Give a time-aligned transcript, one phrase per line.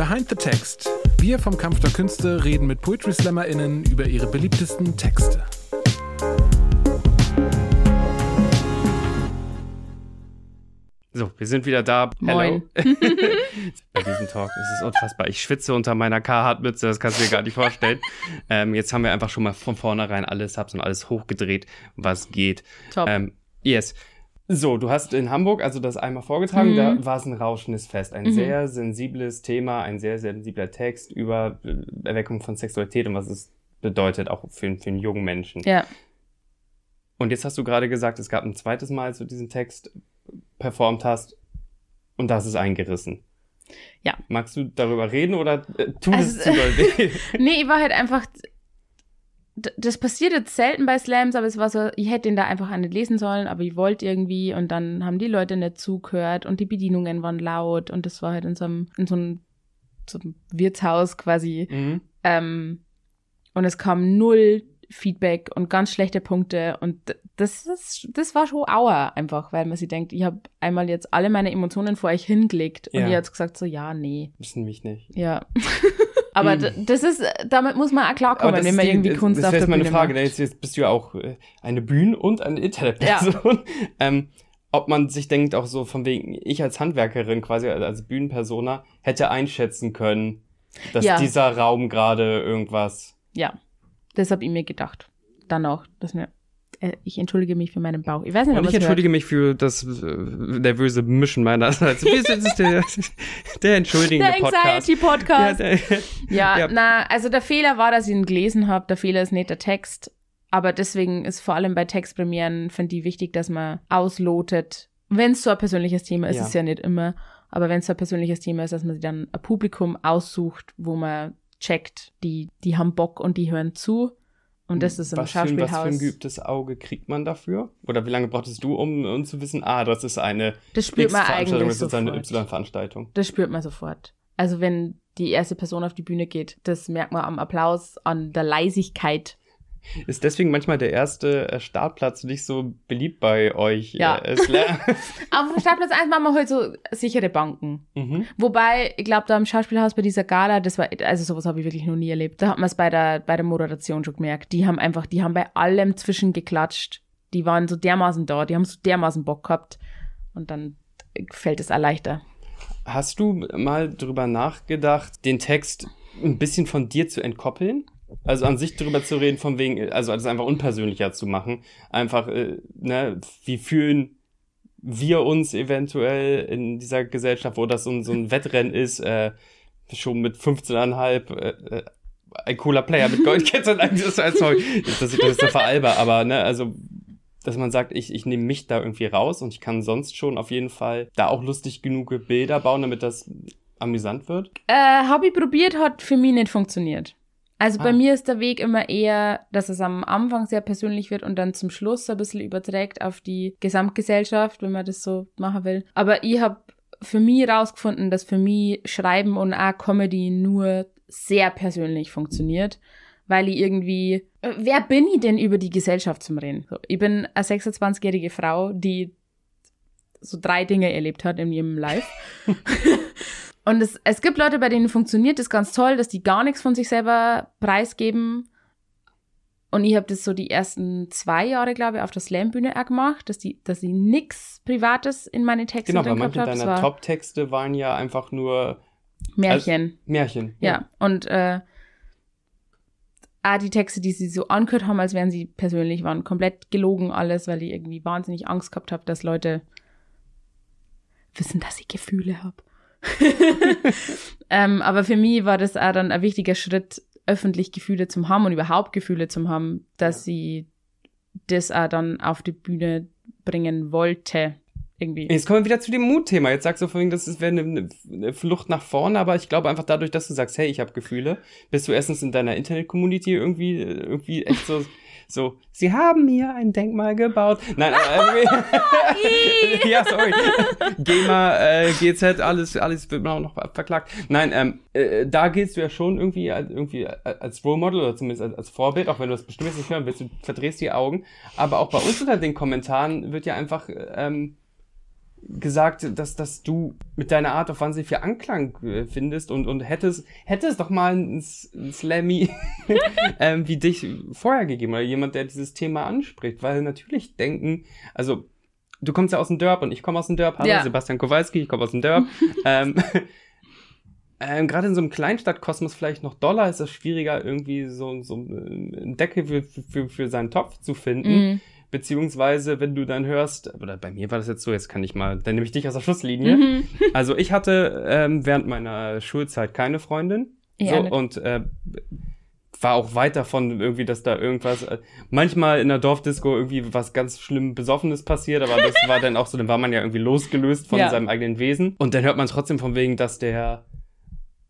[0.00, 0.88] Behind the Text.
[1.18, 5.44] Wir vom Kampf der Künste reden mit Poetry SlammerInnen über ihre beliebtesten Texte.
[11.12, 12.08] So, wir sind wieder da.
[12.18, 12.62] Moin.
[12.74, 12.96] Hello.
[13.92, 15.28] Bei diesem Talk ist es unfassbar.
[15.28, 18.00] Ich schwitze unter meiner Carhartt-Mütze, das kannst du dir gar nicht vorstellen.
[18.48, 22.30] ähm, jetzt haben wir einfach schon mal von vornherein alles, hab's und alles hochgedreht, was
[22.30, 22.62] geht.
[22.90, 23.06] Top.
[23.06, 23.94] Ähm, yes.
[24.52, 26.76] So, du hast in Hamburg also das einmal vorgetragen, Mhm.
[26.76, 28.12] da war es ein rauschendes Fest.
[28.12, 28.32] Ein Mhm.
[28.32, 31.76] sehr sensibles Thema, ein sehr sensibler Text über äh,
[32.08, 35.62] Erweckung von Sexualität und was es bedeutet, auch für, für einen jungen Menschen.
[35.64, 35.84] ja.
[37.18, 39.90] Und jetzt hast du gerade gesagt, es gab ein zweites Mal, als du diesen Text
[40.58, 41.36] performt hast
[42.16, 43.22] und das ist eingerissen.
[44.02, 44.16] Ja.
[44.28, 47.10] Magst du darüber reden oder äh, tut Also, es zu doll weh?
[47.38, 48.24] Nee, ich war halt einfach.
[49.76, 52.74] Das passiert jetzt selten bei Slams, aber es war so, ich hätte ihn da einfach
[52.76, 56.60] nicht lesen sollen, aber ich wollte irgendwie und dann haben die Leute nicht zugehört und
[56.60, 59.40] die Bedienungen waren laut und das war halt in so einem, in so einem,
[60.08, 61.68] so einem Wirtshaus quasi.
[61.70, 62.00] mhm.
[62.22, 62.84] Ähm,
[63.54, 68.64] und es kam null Feedback und ganz schlechte Punkte und das ist, das war schon
[68.68, 72.24] auer einfach, weil man sich denkt, ich habe einmal jetzt alle meine Emotionen vor euch
[72.24, 73.08] hingelegt und Ja.
[73.08, 75.16] ihr habt gesagt so, ja, nee, Wissen mich nicht.
[75.16, 75.46] ja.
[76.34, 79.08] Aber d- das ist, damit muss man auch klarkommen, das wenn ist man die- irgendwie
[79.10, 80.14] das- Kunst das auf der jetzt meine Bühne Frage.
[80.14, 80.38] macht.
[80.38, 83.60] Jetzt, bist du ja auch äh, eine Bühnen- und eine Internetperson.
[84.00, 84.28] ähm,
[84.72, 88.84] ob man sich denkt, auch so von wegen, ich als Handwerkerin quasi, also als Bühnenpersona,
[89.00, 90.44] hätte einschätzen können,
[90.92, 91.18] dass Ja.
[91.18, 93.16] dieser Raum gerade irgendwas.
[93.34, 93.54] Ja,
[94.14, 95.08] das habe ich mir gedacht.
[95.48, 96.28] Dann auch, dass mir,
[96.80, 98.24] äh, ich entschuldige mich für meinen Bauch.
[98.24, 102.04] Ich weiß nicht, Und ob ich entschuldige mich für das äh, nervöse Mischen meinerseits.
[102.04, 102.82] Wir sind der,
[103.62, 104.66] der entschuldigende Der Podcast.
[104.66, 105.60] Anxiety-Podcast.
[105.60, 105.78] Ja, der,
[106.30, 106.68] Ja, Ja.
[106.70, 108.86] na, also der Fehler war, dass ich ihn gelesen habe.
[108.88, 110.10] Der Fehler ist nicht der Text.
[110.50, 114.88] Aber deswegen ist vor allem bei Textpremieren, finde ich, wichtig, dass man auslotet.
[115.08, 116.42] Wenn es so ein persönliches Thema ist, Ja.
[116.42, 117.14] ist es ja nicht immer.
[117.50, 120.72] Aber wenn es so ein persönliches Thema ist, dass man sich dann ein Publikum aussucht,
[120.76, 124.12] wo man checkt, die, die haben Bock und die hören zu.
[124.70, 125.98] Und das ist im was für, ein- was für ein Schauspielhaus.
[125.98, 127.70] geübtes Auge kriegt man dafür?
[127.86, 131.10] Oder wie lange brauchtest du, um, um zu wissen, ah, das ist eine Das spürt
[131.12, 132.16] man X-Veranstaltung, eigentlich das ist eine.
[132.16, 133.10] Y-Veranstaltung?
[133.14, 134.14] Das spürt man sofort.
[134.36, 138.32] Also wenn die erste Person auf die Bühne geht, das merkt man am Applaus, an
[138.32, 139.36] der Leisigkeit.
[140.06, 143.94] Ist deswegen manchmal der erste äh, Startplatz nicht so beliebt bei euch?
[143.94, 144.18] Ja.
[144.18, 144.34] Äh?
[145.30, 147.86] Auf dem Startplatz 1 machen wir halt so sichere Banken.
[147.94, 148.26] mhm.
[148.36, 151.64] Wobei, ich glaube, da im Schauspielhaus bei dieser Gala, das war, also sowas habe ich
[151.64, 152.42] wirklich noch nie erlebt.
[152.42, 154.52] Da hat man es bei der, bei der Moderation schon gemerkt.
[154.52, 157.02] Die haben einfach, die haben bei allem zwischengeklatscht.
[157.32, 159.78] Die waren so dermaßen da, die haben so dermaßen Bock gehabt.
[160.34, 160.76] Und dann
[161.32, 162.22] fällt es auch leichter.
[162.84, 165.86] Hast du mal drüber nachgedacht, den Text
[166.22, 167.84] ein bisschen von dir zu entkoppeln?
[168.24, 171.62] Also an sich drüber zu reden, von wegen, also das einfach unpersönlicher zu machen.
[171.90, 174.16] Einfach, äh, ne, wie fühlen
[174.82, 179.32] wir uns eventuell in dieser Gesellschaft, wo das so ein, so ein Wettrennen ist, äh,
[179.92, 181.82] schon mit 15,5, äh,
[182.44, 186.42] ein cooler Player mit Goldkette, das ist, sorry, das das ist so veralber, aber, ne,
[186.42, 186.74] also,
[187.42, 190.38] dass man sagt, ich, ich nehme mich da irgendwie raus und ich kann sonst schon
[190.38, 193.30] auf jeden Fall da auch lustig genug Bilder bauen, damit das
[193.78, 194.50] amüsant wird.
[194.66, 197.16] Äh, ich probiert, hat für mich nicht funktioniert.
[197.60, 197.92] Also bei Ah.
[197.92, 201.52] mir ist der Weg immer eher, dass es am Anfang sehr persönlich wird und dann
[201.52, 205.84] zum Schluss ein bisschen überträgt auf die Gesamtgesellschaft, wenn man das so machen will.
[205.94, 206.62] Aber ich habe
[207.02, 212.80] für mich rausgefunden, dass für mich Schreiben und auch Comedy nur sehr persönlich funktioniert,
[213.26, 216.64] weil ich irgendwie, äh, wer bin ich denn über die Gesellschaft zum Reden?
[216.68, 219.14] So, ich bin eine 26-jährige Frau, die
[220.22, 222.06] so drei Dinge erlebt hat in ihrem Life.
[223.64, 226.62] Und es, es gibt Leute, bei denen funktioniert das ganz toll, dass die gar nichts
[226.62, 228.48] von sich selber preisgeben.
[229.70, 232.86] Und ich habe das so die ersten zwei Jahre, glaube ich, auf der Slam-Bühne auch
[232.86, 236.48] gemacht, dass die, dass ich nix Privates in meine Texte Genau, weil drin manche gehabt
[236.48, 236.58] habe.
[236.58, 238.80] Das deiner war Top-Texte waren ja einfach nur
[239.36, 239.98] Märchen.
[240.06, 240.56] Märchen.
[240.60, 240.88] ja.
[240.98, 241.60] Und äh,
[243.42, 247.10] auch die Texte, die sie so angehört haben, als wären sie persönlich, waren komplett gelogen
[247.10, 249.62] alles, weil ich irgendwie wahnsinnig Angst gehabt habe, dass Leute
[251.34, 252.56] wissen, dass ich Gefühle habe.
[254.50, 258.46] ähm, aber für mich war das auch dann ein wichtiger Schritt, öffentlich Gefühle zu haben
[258.46, 260.66] und überhaupt Gefühle zu haben, dass sie
[261.46, 263.08] das auch dann auf die Bühne
[263.44, 264.56] bringen wollte.
[264.98, 265.28] Irgendwie.
[265.30, 266.50] Jetzt kommen wir wieder zu dem Mutthema.
[266.50, 269.84] Jetzt sagst du vorhin, das wäre eine, eine Flucht nach vorne, aber ich glaube einfach
[269.84, 271.38] dadurch, dass du sagst, hey, ich habe Gefühle,
[271.70, 274.84] bist du erstens in deiner Internet-Community irgendwie, irgendwie echt so,
[275.30, 277.58] so, sie haben mir ein Denkmal gebaut.
[277.76, 280.32] Nein, äh, ja, sorry.
[280.98, 284.10] GEMA, äh, GZ, alles, alles wird man auch noch verklagt.
[284.28, 288.16] Nein, ähm, äh, da gehst du ja schon irgendwie, als- irgendwie als Role Model oder
[288.16, 290.90] zumindest als, als Vorbild, auch wenn du das bestimmt nicht hören willst, du verdrehst die
[290.92, 291.24] Augen.
[291.56, 294.56] Aber auch bei uns unter den Kommentaren wird ja einfach, ähm,
[295.48, 299.80] gesagt, dass, dass du mit deiner Art auf wahnsinnig viel Anklang äh, findest und, und
[299.80, 302.50] hättest, hättest doch mal ein, Slammy
[303.40, 307.84] ähm, wie dich vorher gegeben oder jemand, der dieses Thema anspricht, weil natürlich denken,
[308.14, 308.44] also
[309.00, 310.82] du kommst ja aus dem Dörp und ich komme aus dem Dörp, hallo Ja.
[310.82, 312.26] Sebastian Kowalski, ich komme aus dem Dörp.
[312.64, 312.94] ähm,
[314.40, 318.34] ähm, Gerade in so einem Kleinstadtkosmos vielleicht noch doller ist es schwieriger, irgendwie so, so
[318.34, 321.32] einen Deckel für, für, für seinen Topf zu finden.
[321.32, 321.60] Mhm.
[321.90, 325.14] Beziehungsweise, wenn du dann hörst, oder bei mir war das jetzt so, jetzt kann ich
[325.14, 326.56] mal, dann nehme ich dich aus der Schusslinie.
[326.56, 326.82] Mhm.
[327.12, 330.56] Also ich hatte ähm, während meiner Schulzeit keine Freundin.
[330.78, 331.60] Ja, so, und äh,
[332.80, 334.98] war auch weit davon irgendwie, dass da irgendwas, äh,
[335.28, 339.46] manchmal in der Dorfdisco irgendwie was ganz schlimm Besoffenes passiert, aber das war dann auch
[339.46, 341.10] so, dann war man ja irgendwie losgelöst von Ja.
[341.10, 341.94] seinem eigenen Wesen.
[341.98, 343.84] Und dann hört man trotzdem von wegen, dass der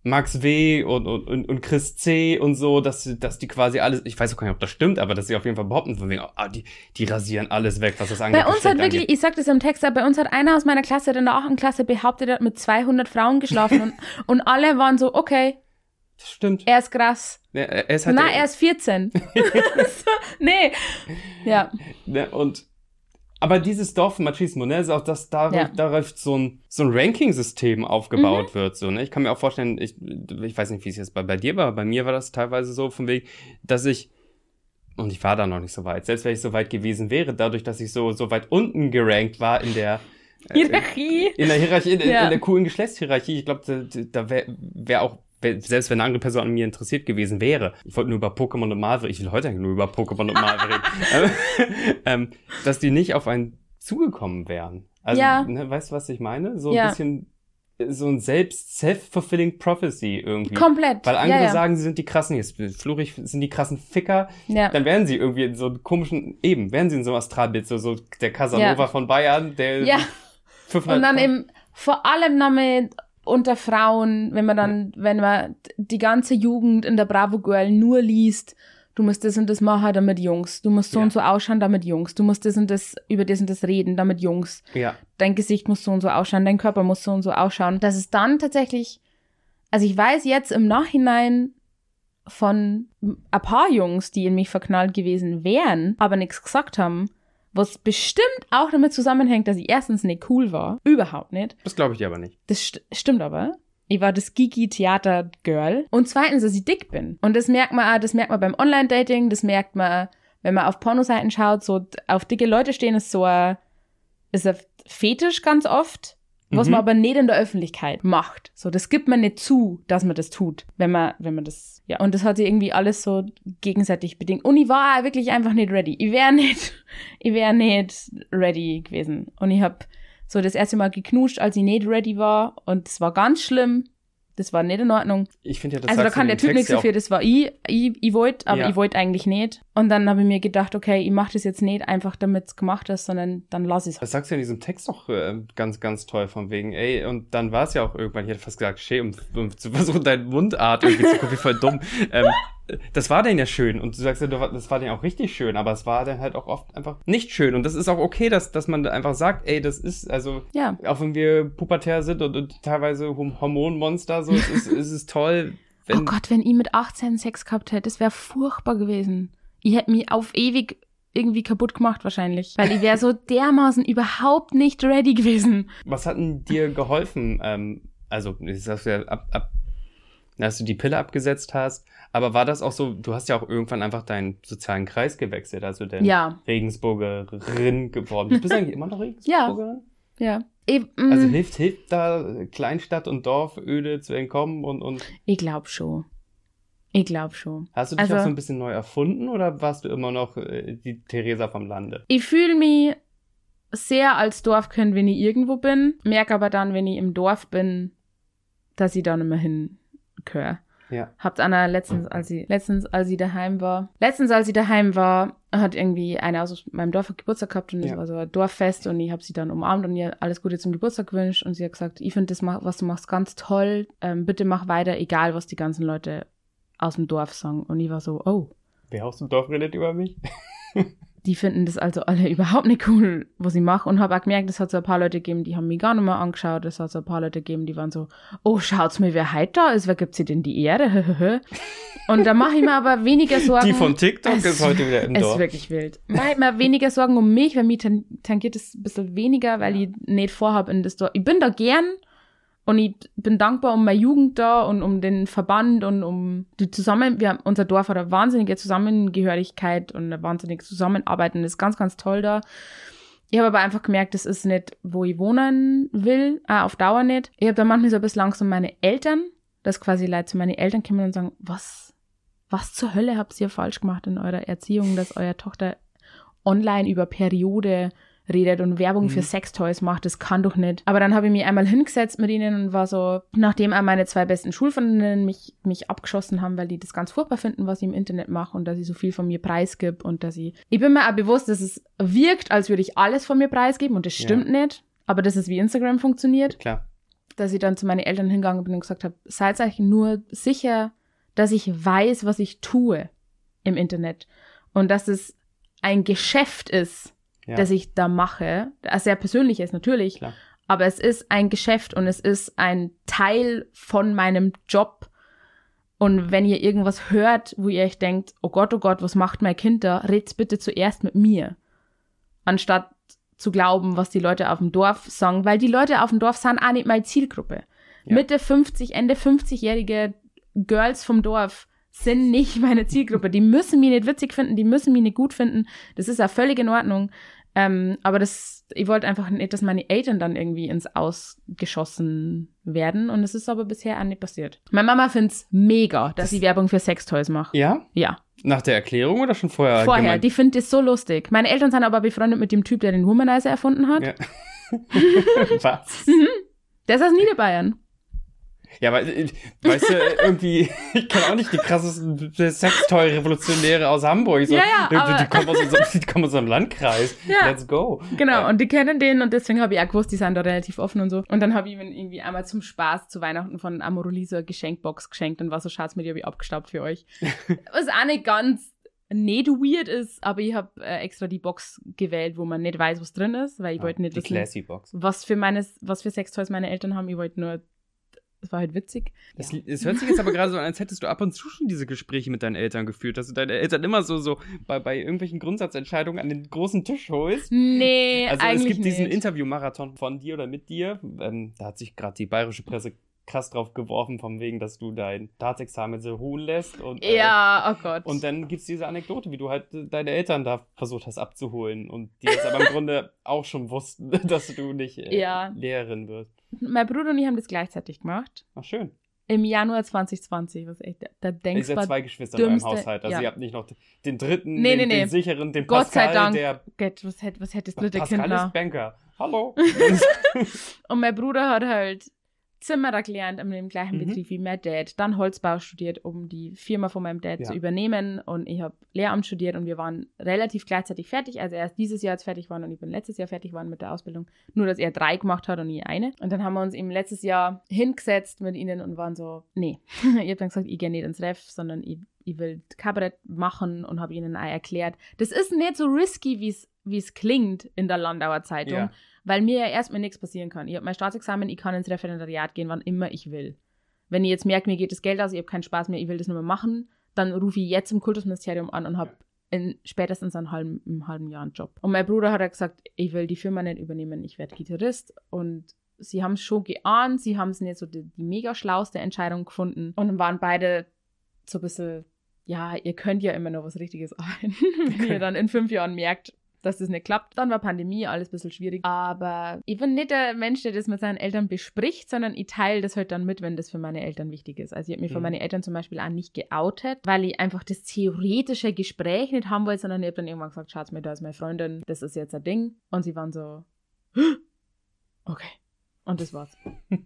[0.02, 0.82] Max W.
[0.84, 2.38] und, und, und, Chris C.
[2.38, 4.98] und so, dass, dass die quasi alles, ich weiß auch gar nicht, ob das stimmt,
[4.98, 6.64] aber dass sie auf jeden Fall behaupten, von wegen, ah, die,
[6.96, 8.42] die rasieren alles weg, was das angeht.
[8.42, 9.12] Bei uns hat wirklich, angeht.
[9.12, 11.34] ich sag das im Text, aber bei uns hat einer aus meiner Klasse in der
[11.34, 11.56] 8.
[11.58, 13.92] Klasse behauptet, er hat mit 200 Frauen geschlafen und,
[14.26, 15.58] und alle waren so, okay,
[16.18, 16.62] Das stimmt.
[16.66, 17.40] er ist krass.
[17.52, 19.10] Ja, er ist halt Na, er ist 14.
[19.34, 20.72] so, nee.
[21.44, 21.70] Ja.
[22.06, 22.69] Ne, und
[23.40, 25.68] aber dieses Dorfmachismo, ne, ist auch, dass da, Ja.
[25.74, 28.58] darauf so ein, so ein Ranking-System aufgebaut Mhm.
[28.58, 28.76] wird.
[28.76, 29.02] So, ne?
[29.02, 31.56] Ich kann mir auch vorstellen, ich, ich weiß nicht, wie es jetzt bei, bei dir
[31.56, 33.26] war, bei mir war das teilweise so von wegen,
[33.62, 34.10] dass ich,
[34.96, 37.32] und ich war da noch nicht so weit, selbst wenn ich so weit gewesen wäre,
[37.34, 40.00] dadurch, dass ich so, so weit unten gerankt war in der
[40.50, 41.28] äh, Hierarchie.
[41.36, 42.24] in der Hierarchie, in, Ja.
[42.24, 46.20] in der coolen Geschlechtshierarchie, ich glaube, da, da wäre wär auch, selbst wenn eine andere
[46.20, 49.30] Person an mir interessiert gewesen wäre, ich wollte nur über Pokémon und Marvel, ich will
[49.30, 51.32] heute eigentlich nur über Pokémon und Marvel reden,
[52.06, 52.30] ähm,
[52.64, 54.88] dass die nicht auf einen zugekommen wären.
[55.02, 55.42] Also, Ja.
[55.44, 56.58] ne, weißt du, was ich meine?
[56.58, 56.84] So Ja.
[56.84, 57.26] ein bisschen,
[57.88, 60.54] so ein selbst self-fulfilling prophecy irgendwie.
[60.54, 61.06] Komplett.
[61.06, 61.52] Weil andere ja, ja.
[61.52, 64.68] sagen, sie sind die krassen, jetzt flurig sind die krassen Ficker, ja.
[64.68, 67.66] dann werden sie irgendwie in so einem komischen, eben, werden sie in so einem Astralbild,
[67.66, 69.98] so, so der Casanova von Bayern, der ja.
[70.66, 72.90] 500 Und dann eben vor allem Name
[73.24, 78.00] unter Frauen, wenn man dann, wenn man die ganze Jugend in der Bravo Girl nur
[78.00, 78.56] liest,
[78.94, 80.62] du musst das und das machen, damit Jungs.
[80.62, 81.04] Du musst so Ja.
[81.04, 82.14] und so ausschauen, damit Jungs.
[82.14, 84.62] Du musst das und das, über das und das reden, damit Jungs.
[84.74, 87.78] Ja, Dein Gesicht muss so und so ausschauen, dein Körper muss so und so ausschauen.
[87.80, 89.00] Dass es dann tatsächlich,
[89.70, 91.50] also ich weiß jetzt im Nachhinein
[92.26, 92.88] von
[93.30, 97.10] ein paar Jungs, die in mich verknallt gewesen wären, aber nichts gesagt haben,
[97.52, 100.78] was bestimmt auch damit zusammenhängt, dass ich erstens nicht cool war.
[100.84, 101.56] Überhaupt nicht.
[101.64, 102.38] das glaube ich dir aber nicht.
[102.46, 103.52] Das st stimmt aber.
[103.88, 105.86] Ich war das Gigi-Theater-Girl.
[105.90, 107.18] Und zweitens, dass ich dick bin.
[107.22, 110.08] Und das merkt man auch, das merkt man beim Online-Dating, das merkt man,
[110.42, 113.58] wenn man auf Pornoseiten schaut, so auf dicke Leute stehen, ist so ein,
[114.30, 114.56] ist ein
[114.86, 116.16] Fetisch ganz oft,
[116.50, 116.72] was Mhm.
[116.72, 118.50] man aber nicht in der Öffentlichkeit macht.
[118.54, 121.82] So, das gibt man nicht zu, dass man das tut, wenn man, wenn man das,
[121.86, 122.00] ja.
[122.00, 123.24] Und das hat sich irgendwie alles so
[123.60, 124.44] gegenseitig bedingt.
[124.44, 125.94] Und ich war wirklich einfach nicht ready.
[125.98, 126.72] Ich wäre nicht,
[127.18, 129.28] ich wäre nicht ready gewesen.
[129.38, 129.78] Und ich habe
[130.26, 132.56] so das erste Mal geknutscht, als ich nicht ready war.
[132.64, 133.84] Und es war ganz schlimm.
[134.40, 135.28] Das war nicht in Ordnung.
[135.42, 137.52] Ich finde ja, das also da kann der Typ nichts dafür, das war ich.
[137.66, 138.68] Ich, ich wollte, aber Ja.
[138.70, 139.60] ich wollte eigentlich nicht.
[139.74, 142.56] Und dann habe ich mir gedacht, okay, ich mache das jetzt nicht einfach, damit es
[142.56, 144.00] gemacht ist, sondern dann lass ich es.
[144.00, 147.04] Das sagst du ja in diesem Text auch äh, ganz, ganz toll von wegen, ey,
[147.04, 149.70] und dann war es ja auch irgendwann, ich hätte fast gesagt, schä, um, um zu
[149.70, 151.80] versuchen, deine Mundart irgendwie zu gucken, wie voll dumm.
[152.12, 152.24] Ähm,
[152.92, 155.56] das war denn ja schön und du sagst ja, das war denn auch richtig schön,
[155.56, 158.28] aber es war dann halt auch oft einfach nicht schön und das ist auch okay,
[158.28, 160.78] dass, dass man einfach sagt, ey, das ist, also, Ja.
[160.86, 165.54] auch wenn wir pubertär sind und, und teilweise Hormonmonster, so, es ist, es ist toll,
[165.86, 169.32] wenn, oh Gott, wenn ich mit 18 Sex gehabt hätte, das wäre furchtbar gewesen.
[169.62, 170.78] Ich hätte mich auf ewig
[171.12, 172.54] irgendwie kaputt gemacht wahrscheinlich.
[172.56, 175.68] Weil ich wäre so dermaßen überhaupt nicht ready gewesen.
[175.84, 177.40] Was hat denn dir geholfen?
[177.42, 179.50] Ähm, also, ich sag's ja, ab, ab,
[180.40, 183.48] dass du die Pille abgesetzt hast, aber war das auch so, du hast ja auch
[183.48, 186.40] irgendwann einfach deinen sozialen Kreis gewechselt, also der Ja.
[186.46, 188.40] Regensburgerin geworden.
[188.40, 189.82] Bist du eigentlich immer noch Regensburgerin?
[190.18, 190.40] Ja.
[190.66, 195.38] Ich, mm, Also hilft, hilft da Kleinstadt und Dorf öde zu entkommen und, und ich
[195.38, 196.04] glaube schon.
[196.92, 197.68] Ich glaube schon.
[197.72, 200.36] hast du dich Also- auch so ein bisschen neu erfunden oder warst du immer noch
[200.36, 202.04] äh, die Theresa vom Lande?
[202.08, 202.96] Ich fühle mich
[203.72, 207.92] sehr als Dorfkind, wenn ich irgendwo bin, merke aber dann, wenn ich im Dorf bin,
[208.74, 209.38] dass ich da nicht mehr
[210.24, 210.58] hingehöre.
[210.90, 211.10] Ja.
[211.18, 215.36] Habt Anna letztens, als sie letztens, als sie daheim war, letztens, als sie daheim war,
[215.52, 217.96] hat irgendwie eine aus meinem Dorf Geburtstag gehabt und es Ja.
[217.96, 220.72] war so ein Dorffest und ich habe sie dann umarmt und ihr alles Gute zum
[220.72, 223.86] Geburtstag gewünscht und sie hat gesagt, ich finde das, was du machst, ganz toll.
[224.00, 226.26] Ähm, bitte mach weiter, egal was die ganzen Leute
[226.78, 227.62] aus dem Dorf sagen.
[227.62, 228.50] Und ich war so, oh,
[228.90, 230.16] Wer aus dem Dorf redet über mich?
[231.26, 233.88] die finden das also alle überhaupt nicht cool, was ich mache.
[233.88, 235.94] Und habe auch gemerkt, es hat so ein paar Leute gegeben, die haben mich gar
[235.94, 236.64] nicht mehr angeschaut.
[236.64, 238.08] Es hat so ein paar Leute gegeben, die waren so,
[238.42, 241.40] oh, schaut's mir, wer heute da ist, wer gibt sie denn die Ehre?
[242.08, 243.66] Und da mache ich mir aber weniger Sorgen.
[243.66, 245.34] Die von TikTok Es- ist heute wieder im Es Dorf.
[245.34, 246.00] ist wirklich wild.
[246.08, 249.60] Mach ich mir weniger Sorgen um mich, weil mich tan- tangiert es ein bisschen weniger,
[249.60, 251.10] weil ich nicht vorhabe in das Dorf.
[251.14, 251.84] Ich bin da gern
[252.70, 256.70] und ich bin dankbar um meine Jugend da und um den Verband und um die
[256.70, 261.58] Zusammen, wir haben, unser Dorf hat eine wahnsinnige Zusammengehörigkeit und eine wahnsinnige Zusammenarbeit und ist
[261.58, 262.40] ganz, ganz toll da.
[263.28, 267.02] Ich habe aber einfach gemerkt, das ist nicht, wo ich wohnen will, äh, auf Dauer
[267.02, 267.32] nicht.
[267.38, 269.24] Ich habe da manchmal so ein bisschen Angst um meine Eltern,
[269.64, 271.92] dass quasi Leute zu meinen Eltern kommen und sagen, was,
[272.50, 275.76] was zur Hölle habt ihr falsch gemacht in eurer Erziehung, dass eure Tochter
[276.44, 277.90] online über Periode
[278.32, 279.24] redet und Werbung für Mhm.
[279.24, 280.82] Sextoys macht, das kann doch nicht.
[280.86, 284.06] Aber dann habe ich mich einmal hingesetzt mit ihnen und war so, nachdem auch meine
[284.06, 287.88] zwei besten Schulfreundinnen mich, mich abgeschossen haben, weil die das ganz furchtbar finden, was ich
[287.88, 290.80] im Internet mache und dass ich so viel von mir preisgib und dass ich, ich
[290.80, 294.06] bin mir auch bewusst, dass es wirkt, als würde ich alles von mir preisgeben und
[294.06, 294.24] das Ja.
[294.24, 294.84] stimmt nicht.
[295.06, 296.86] Aber das ist wie Instagram funktioniert Klar.
[297.36, 300.92] dass ich dann zu meinen Eltern hingegangen bin und gesagt habe, seid euch nur sicher,
[301.34, 303.08] dass ich weiß, was ich tue
[303.64, 304.26] im Internet
[304.72, 305.34] und dass es
[305.82, 307.14] ein Geschäft ist,
[307.46, 307.56] Ja.
[307.56, 310.34] das ich da mache, das sehr persönlich ist natürlich, Klar.
[310.68, 315.08] aber es ist ein Geschäft und es ist ein Teil von meinem Job.
[315.98, 319.42] Und wenn ihr irgendwas hört, wo ihr euch denkt, oh Gott, oh Gott, was macht
[319.42, 321.56] mein Kind da, red's bitte zuerst mit mir.
[322.44, 322.90] Anstatt
[323.36, 326.36] zu glauben, was die Leute auf dem Dorf sagen, weil die Leute auf dem Dorf
[326.36, 327.64] sind auch nicht meine Zielgruppe.
[328.04, 328.14] Ja.
[328.14, 330.14] Mitte 50, Ende 50-jährige
[330.54, 333.30] Girls vom Dorf sind nicht meine Zielgruppe.
[333.30, 335.66] Die müssen mich nicht witzig finden, die müssen mich nicht gut finden.
[335.96, 337.10] Das ist auch völlig in Ordnung.
[337.56, 343.10] Ähm, aber das, ich wollte einfach nicht, dass meine Eltern dann irgendwie ins Ausgeschossen werden.
[343.10, 344.60] Und es ist aber bisher auch nicht passiert.
[344.70, 347.56] Meine Mama find's mega, dass Das- ich Werbung für Sextoys mache.
[347.56, 347.86] Ja?
[347.92, 349.84] Ja, Nach der Erklärung oder schon vorher?
[349.84, 350.02] vorher.
[350.04, 350.24] gemeint?
[350.24, 351.30] Die findet das so lustig.
[351.32, 354.02] Meine Eltern sind aber befreundet mit dem Typ, der den Womanizer erfunden hat.
[354.06, 354.14] Ja.
[355.62, 356.06] Was?
[356.88, 357.74] Der ist aus Niederbayern.
[358.80, 359.26] Ja, aber äh,
[359.62, 364.46] weißt du, irgendwie, ich kenne auch nicht die krassesten Sextoy-Revolutionäre aus Hamburg.
[364.46, 367.16] So, Ja, ja, die, die, kommen aus unserem, die kommen aus unserem Landkreis.
[367.26, 367.48] Ja.
[367.48, 368.02] Let's go.
[368.16, 370.78] Genau, und die kennen den und deswegen habe ich auch gewusst, die sind da relativ
[370.78, 371.24] offen und so.
[371.28, 374.44] Und dann habe ich ihm irgendwie einmal zum Spaß zu Weihnachten von Amorelie so eine
[374.44, 377.06] Geschenkbox geschenkt und war so, schaut's mir, die habe ich abgestaubt für euch.
[377.72, 378.72] Was auch nicht ganz
[379.12, 383.00] nicht weird ist, aber ich habe äh, extra die Box gewählt, wo man nicht weiß,
[383.00, 386.48] was drin ist, weil ich wollte nicht die wissen, was für meines, was für Sextoys
[386.48, 387.08] meine Eltern haben.
[387.08, 387.60] Ich wollte nur,
[388.42, 389.12] es war halt witzig.
[389.36, 391.48] Es, es hört sich jetzt aber gerade so an, als hättest du ab und zu
[391.48, 394.78] schon diese Gespräche mit deinen Eltern geführt, dass du deine Eltern immer so, so bei,
[394.78, 397.52] bei irgendwelchen Grundsatzentscheidungen an den großen Tisch holst.
[397.52, 399.14] Nee, Also eigentlich es gibt diesen nicht.
[399.14, 401.00] Interviewmarathon von dir oder mit dir.
[401.20, 402.92] Ähm, da hat sich gerade die bayerische Presse
[403.30, 406.80] krass drauf geworfen, vom wegen, dass du dein Staatsexamen so ruhen lässt.
[406.80, 408.04] Und, äh, ja, oh Gott.
[408.06, 412.10] Und dann gibt's diese Anekdote, wie du halt deine Eltern da versucht hast abzuholen und
[412.22, 415.52] die jetzt aber im Grunde auch schon wussten, dass du nicht äh, Ja.
[415.54, 416.32] Lehrerin wirst.
[416.60, 418.44] mein Bruder und ich haben das gleichzeitig gemacht.
[418.54, 418.90] Ach schön.
[419.28, 423.04] Im Januar 2020, was echt der, der Ihr seid zwei Geschwister in eurem dümmste- Haushalt.
[423.04, 423.20] Also ja.
[423.22, 423.64] ihr habt nicht noch
[424.04, 425.00] den dritten, Nee, den, nee, nee.
[425.02, 426.34] den sicheren, den Gott sei Pascal, Dank.
[426.34, 428.52] der Gott, was hätte, was hätte das dritte Pascal Kind ist noch?
[428.52, 428.98] Banker.
[429.20, 429.54] Hallo.
[430.88, 432.10] Und mein Bruder hat halt
[432.60, 434.06] Zimmerer gelernt in dem gleichen Mhm.
[434.06, 437.46] Betrieb wie mein Dad, dann Holzbau studiert, um die Firma von meinem Dad Ja.
[437.46, 438.18] zu übernehmen.
[438.20, 441.40] Und ich habe Lehramt studiert und wir waren relativ gleichzeitig fertig.
[441.40, 443.70] Also er ist dieses Jahr jetzt fertig geworden und ich bin letztes Jahr fertig geworden
[443.70, 444.26] mit der Ausbildung.
[444.54, 446.12] Nur, dass er drei gemacht hat und ich eine.
[446.20, 449.78] Und dann haben wir uns eben letztes Jahr hingesetzt mit ihnen und waren so, nee.
[450.02, 453.84] ich habe dann gesagt, ich gehe nicht ins Ref, sondern ich, ich will Kabarett machen
[453.84, 457.98] und habe ihnen auch erklärt, das ist nicht so risky, wie es klingt in der
[457.98, 458.90] Landauer Zeitung Ja.
[459.24, 460.68] weil mir ja erstmal nichts passieren kann.
[460.68, 463.56] Ich habe mein Staatsexamen, ich kann ins Referendariat gehen, wann immer ich will.
[464.08, 466.08] Wenn ich jetzt merke, mir geht das Geld aus, ich habe keinen Spaß mehr, ich
[466.08, 469.12] will das nicht mehr machen, dann rufe ich jetzt im Kultusministerium an und habe
[469.50, 471.76] in spätestens einem halben, einem halben Jahr einen Job.
[471.80, 475.12] Und mein Bruder hat ja gesagt, ich will die Firma nicht übernehmen, ich werde Gitarrist.
[475.28, 479.00] Und sie haben es schon geahnt, sie haben es nicht so die, die mega schlauste
[479.00, 480.86] Entscheidung gefunden und waren beide
[481.50, 482.04] so ein bisschen,
[482.44, 484.54] ja, ihr könnt ja immer noch was Richtiges arbeiten.
[484.98, 487.38] Wenn ihr dann in fünf Jahren merkt, dass das nicht klappt.
[487.38, 488.84] Dann war Pandemie, alles ein bisschen schwierig.
[488.84, 492.82] Aber ich bin nicht der Mensch, der das mit seinen Eltern bespricht, sondern ich teile
[492.82, 494.74] das halt dann mit, wenn das für meine Eltern wichtig ist.
[494.74, 495.22] Also ich habe mich für Mhm.
[495.22, 499.64] meine Eltern zum Beispiel auch nicht geoutet, weil ich einfach das theoretische Gespräch nicht haben
[499.64, 502.14] wollte, sondern ich habe dann irgendwann gesagt, schaut's mir, da ist meine Freundin, das ist
[502.14, 502.76] jetzt ein Ding.
[502.90, 503.64] Und sie waren so,
[505.24, 505.48] okay.
[506.04, 506.54] Und das war's.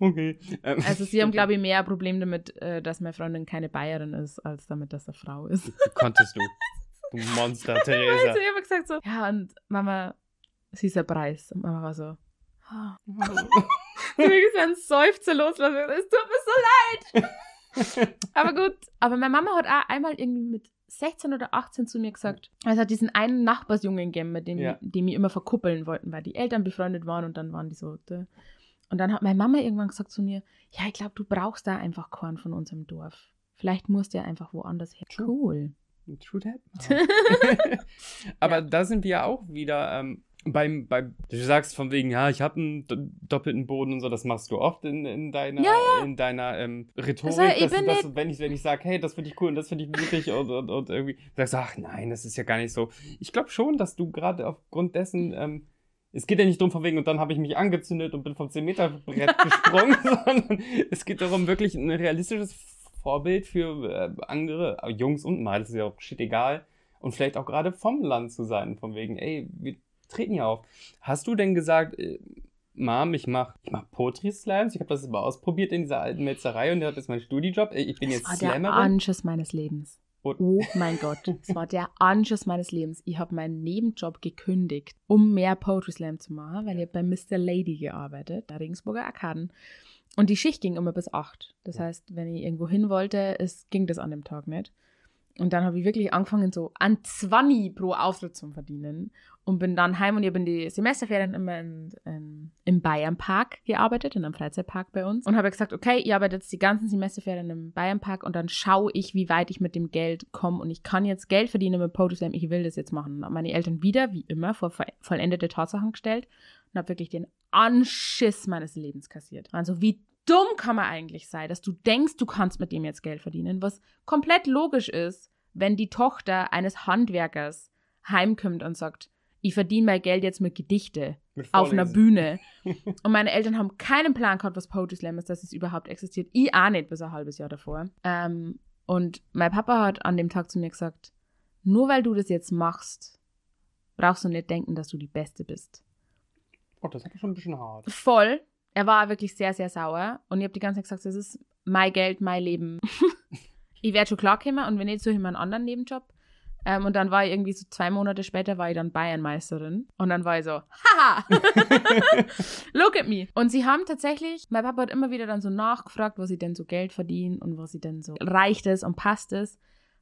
[0.00, 0.38] Okay.
[0.62, 4.14] Ähm, Also sie haben, glaube ich, mehr Problem damit, äh, dass meine Freundin keine Bayerin
[4.14, 5.72] ist, als damit, dass er Frau ist.
[5.94, 6.40] Konntest du?
[7.12, 8.34] Du Monster, Also Theresa.
[8.38, 10.14] ich habe gesagt so, ja, und Mama,
[10.72, 11.52] sie ist der Preis.
[11.52, 12.16] Und Mama war so,
[12.72, 13.12] oh.
[14.16, 15.76] so ein Seufzer loslassen.
[15.90, 17.22] Es tut mir so
[18.02, 18.14] leid.
[18.34, 18.76] Aber gut.
[19.00, 22.76] Aber meine Mama hat auch einmal irgendwie mit 16 oder 18 zu mir gesagt, es
[22.78, 24.76] hat diesen einen Nachbarsjungen gegeben, mit dem, Ja.
[24.80, 27.96] die mich immer verkuppeln wollten, weil die Eltern befreundet waren und dann waren die so.
[28.90, 30.42] Und dann hat meine Mama irgendwann gesagt zu mir,
[30.72, 33.28] ja, ich glaube, du brauchst da einfach Korn von unserem Dorf.
[33.54, 35.06] Vielleicht musst du ja einfach woanders her.
[35.10, 35.26] True.
[35.26, 35.72] Cool.
[36.18, 36.60] True that.
[38.40, 42.30] Aber da sind wir ja auch wieder ähm, beim, beim, du sagst von wegen, ja,
[42.30, 45.62] ich habe einen do- doppelten Boden und so, das machst du oft in, in deiner,
[46.02, 49.14] in deiner ähm, Rhetorik, ich dass, dass, nicht- wenn ich, wenn ich sage, hey, das
[49.14, 52.10] finde ich cool und das finde ich mutig und, und, und irgendwie sagst, ach nein,
[52.10, 52.90] das ist ja gar nicht so.
[53.20, 55.66] Ich glaube schon, dass du gerade aufgrund dessen, ähm,
[56.12, 58.34] es geht ja nicht drum von wegen, und dann habe ich mich angezündet und bin
[58.34, 62.54] vom 10 Meter Brett gesprungen, sondern es geht darum, wirklich ein realistisches
[63.02, 66.66] Vorbild für äh, andere äh, Jungs und Mädels, ist ja auch shit egal,
[66.98, 69.76] und vielleicht auch gerade vom Land zu sein, von wegen, ey, wir
[70.08, 70.66] treten hier auf.
[71.00, 72.18] Hast du denn gesagt, äh,
[72.74, 76.24] Mom, ich mach, ich mach Poetry Slams, ich habe das mal ausprobiert in dieser alten
[76.24, 78.74] Metzerei und das ist mein Studijob, Ey, ich bin jetzt Das war der Slammerin.
[78.74, 79.99] Anschiss meines Lebens.
[80.22, 83.02] Und- Oh mein Gott, es war der Anschiss meines Lebens.
[83.06, 87.38] Ich habe meinen Nebenjob gekündigt, um mehr Poetry Slam zu machen, weil ich bei Mr.
[87.38, 89.52] Lady gearbeitet, der Regensburger Arkaden.
[90.16, 91.54] Und die Schicht ging immer bis acht.
[91.64, 94.72] Das heißt, wenn ich irgendwo hin wollte, es ging das an dem Tag nicht.
[95.38, 99.12] Und dann habe ich wirklich angefangen, so an 20 pro Auftritt zu verdienen.
[99.44, 103.64] Und bin dann heim und ich habe in die Semesterferien immer in, in, im Bayernpark
[103.64, 105.26] gearbeitet, in einem Freizeitpark bei uns.
[105.26, 108.92] Und habe gesagt, okay, ich arbeite jetzt die ganzen Semesterferien im Bayernpark und dann schaue
[108.92, 110.60] ich, wie weit ich mit dem Geld komme.
[110.60, 113.24] Und ich kann jetzt Geld verdienen mit Poetry Slam, ich will das jetzt machen.
[113.24, 116.28] Und meine Eltern wieder, wie immer, vor vo- vollendete Tatsachen gestellt
[116.72, 119.48] und habe wirklich den Anschiss meines Lebens kassiert.
[119.52, 123.02] Also wie dumm kann man eigentlich sein, dass du denkst, du kannst mit dem jetzt
[123.02, 127.72] Geld verdienen, was komplett logisch ist, wenn die Tochter eines Handwerkers
[128.08, 129.10] heimkommt und sagt,
[129.42, 131.86] ich verdiene mein Geld jetzt mit Gedichte Mit auf einer.
[131.86, 132.38] Bühne.
[133.02, 136.28] Und meine Eltern haben keinen Plan gehabt, was Poetry Slam ist, dass es überhaupt existiert.
[136.32, 137.88] Ich auch nicht bis ein halbes Jahr davor.
[138.04, 141.12] Ähm, und mein Papa hat an dem Tag zu mir gesagt,
[141.62, 143.20] nur weil du das jetzt machst,
[143.96, 145.84] brauchst du nicht denken, dass du die Beste bist.
[146.80, 147.90] Oh, das ist schon ein bisschen hart.
[147.90, 148.40] Voll.
[148.72, 150.20] Er war wirklich sehr, sehr sauer.
[150.28, 152.80] Und ich habe die ganze Zeit gesagt, das ist mein Geld, mein Leben.
[153.82, 156.02] ich werde schon klarkommen und wenn nicht, suche ich mir einen anderen Nebenjob.
[156.64, 159.88] Ähm, und dann war ich irgendwie so zwei Monate später, war ich dann Bayernmeisterin.
[159.96, 161.24] Und dann war ich so, haha,
[162.72, 163.28] look at me.
[163.34, 166.54] Und sie haben tatsächlich, mein Papa hat immer wieder dann so nachgefragt, wo sie denn
[166.54, 169.58] so Geld verdienen und wo sie denn so reicht es und passt es.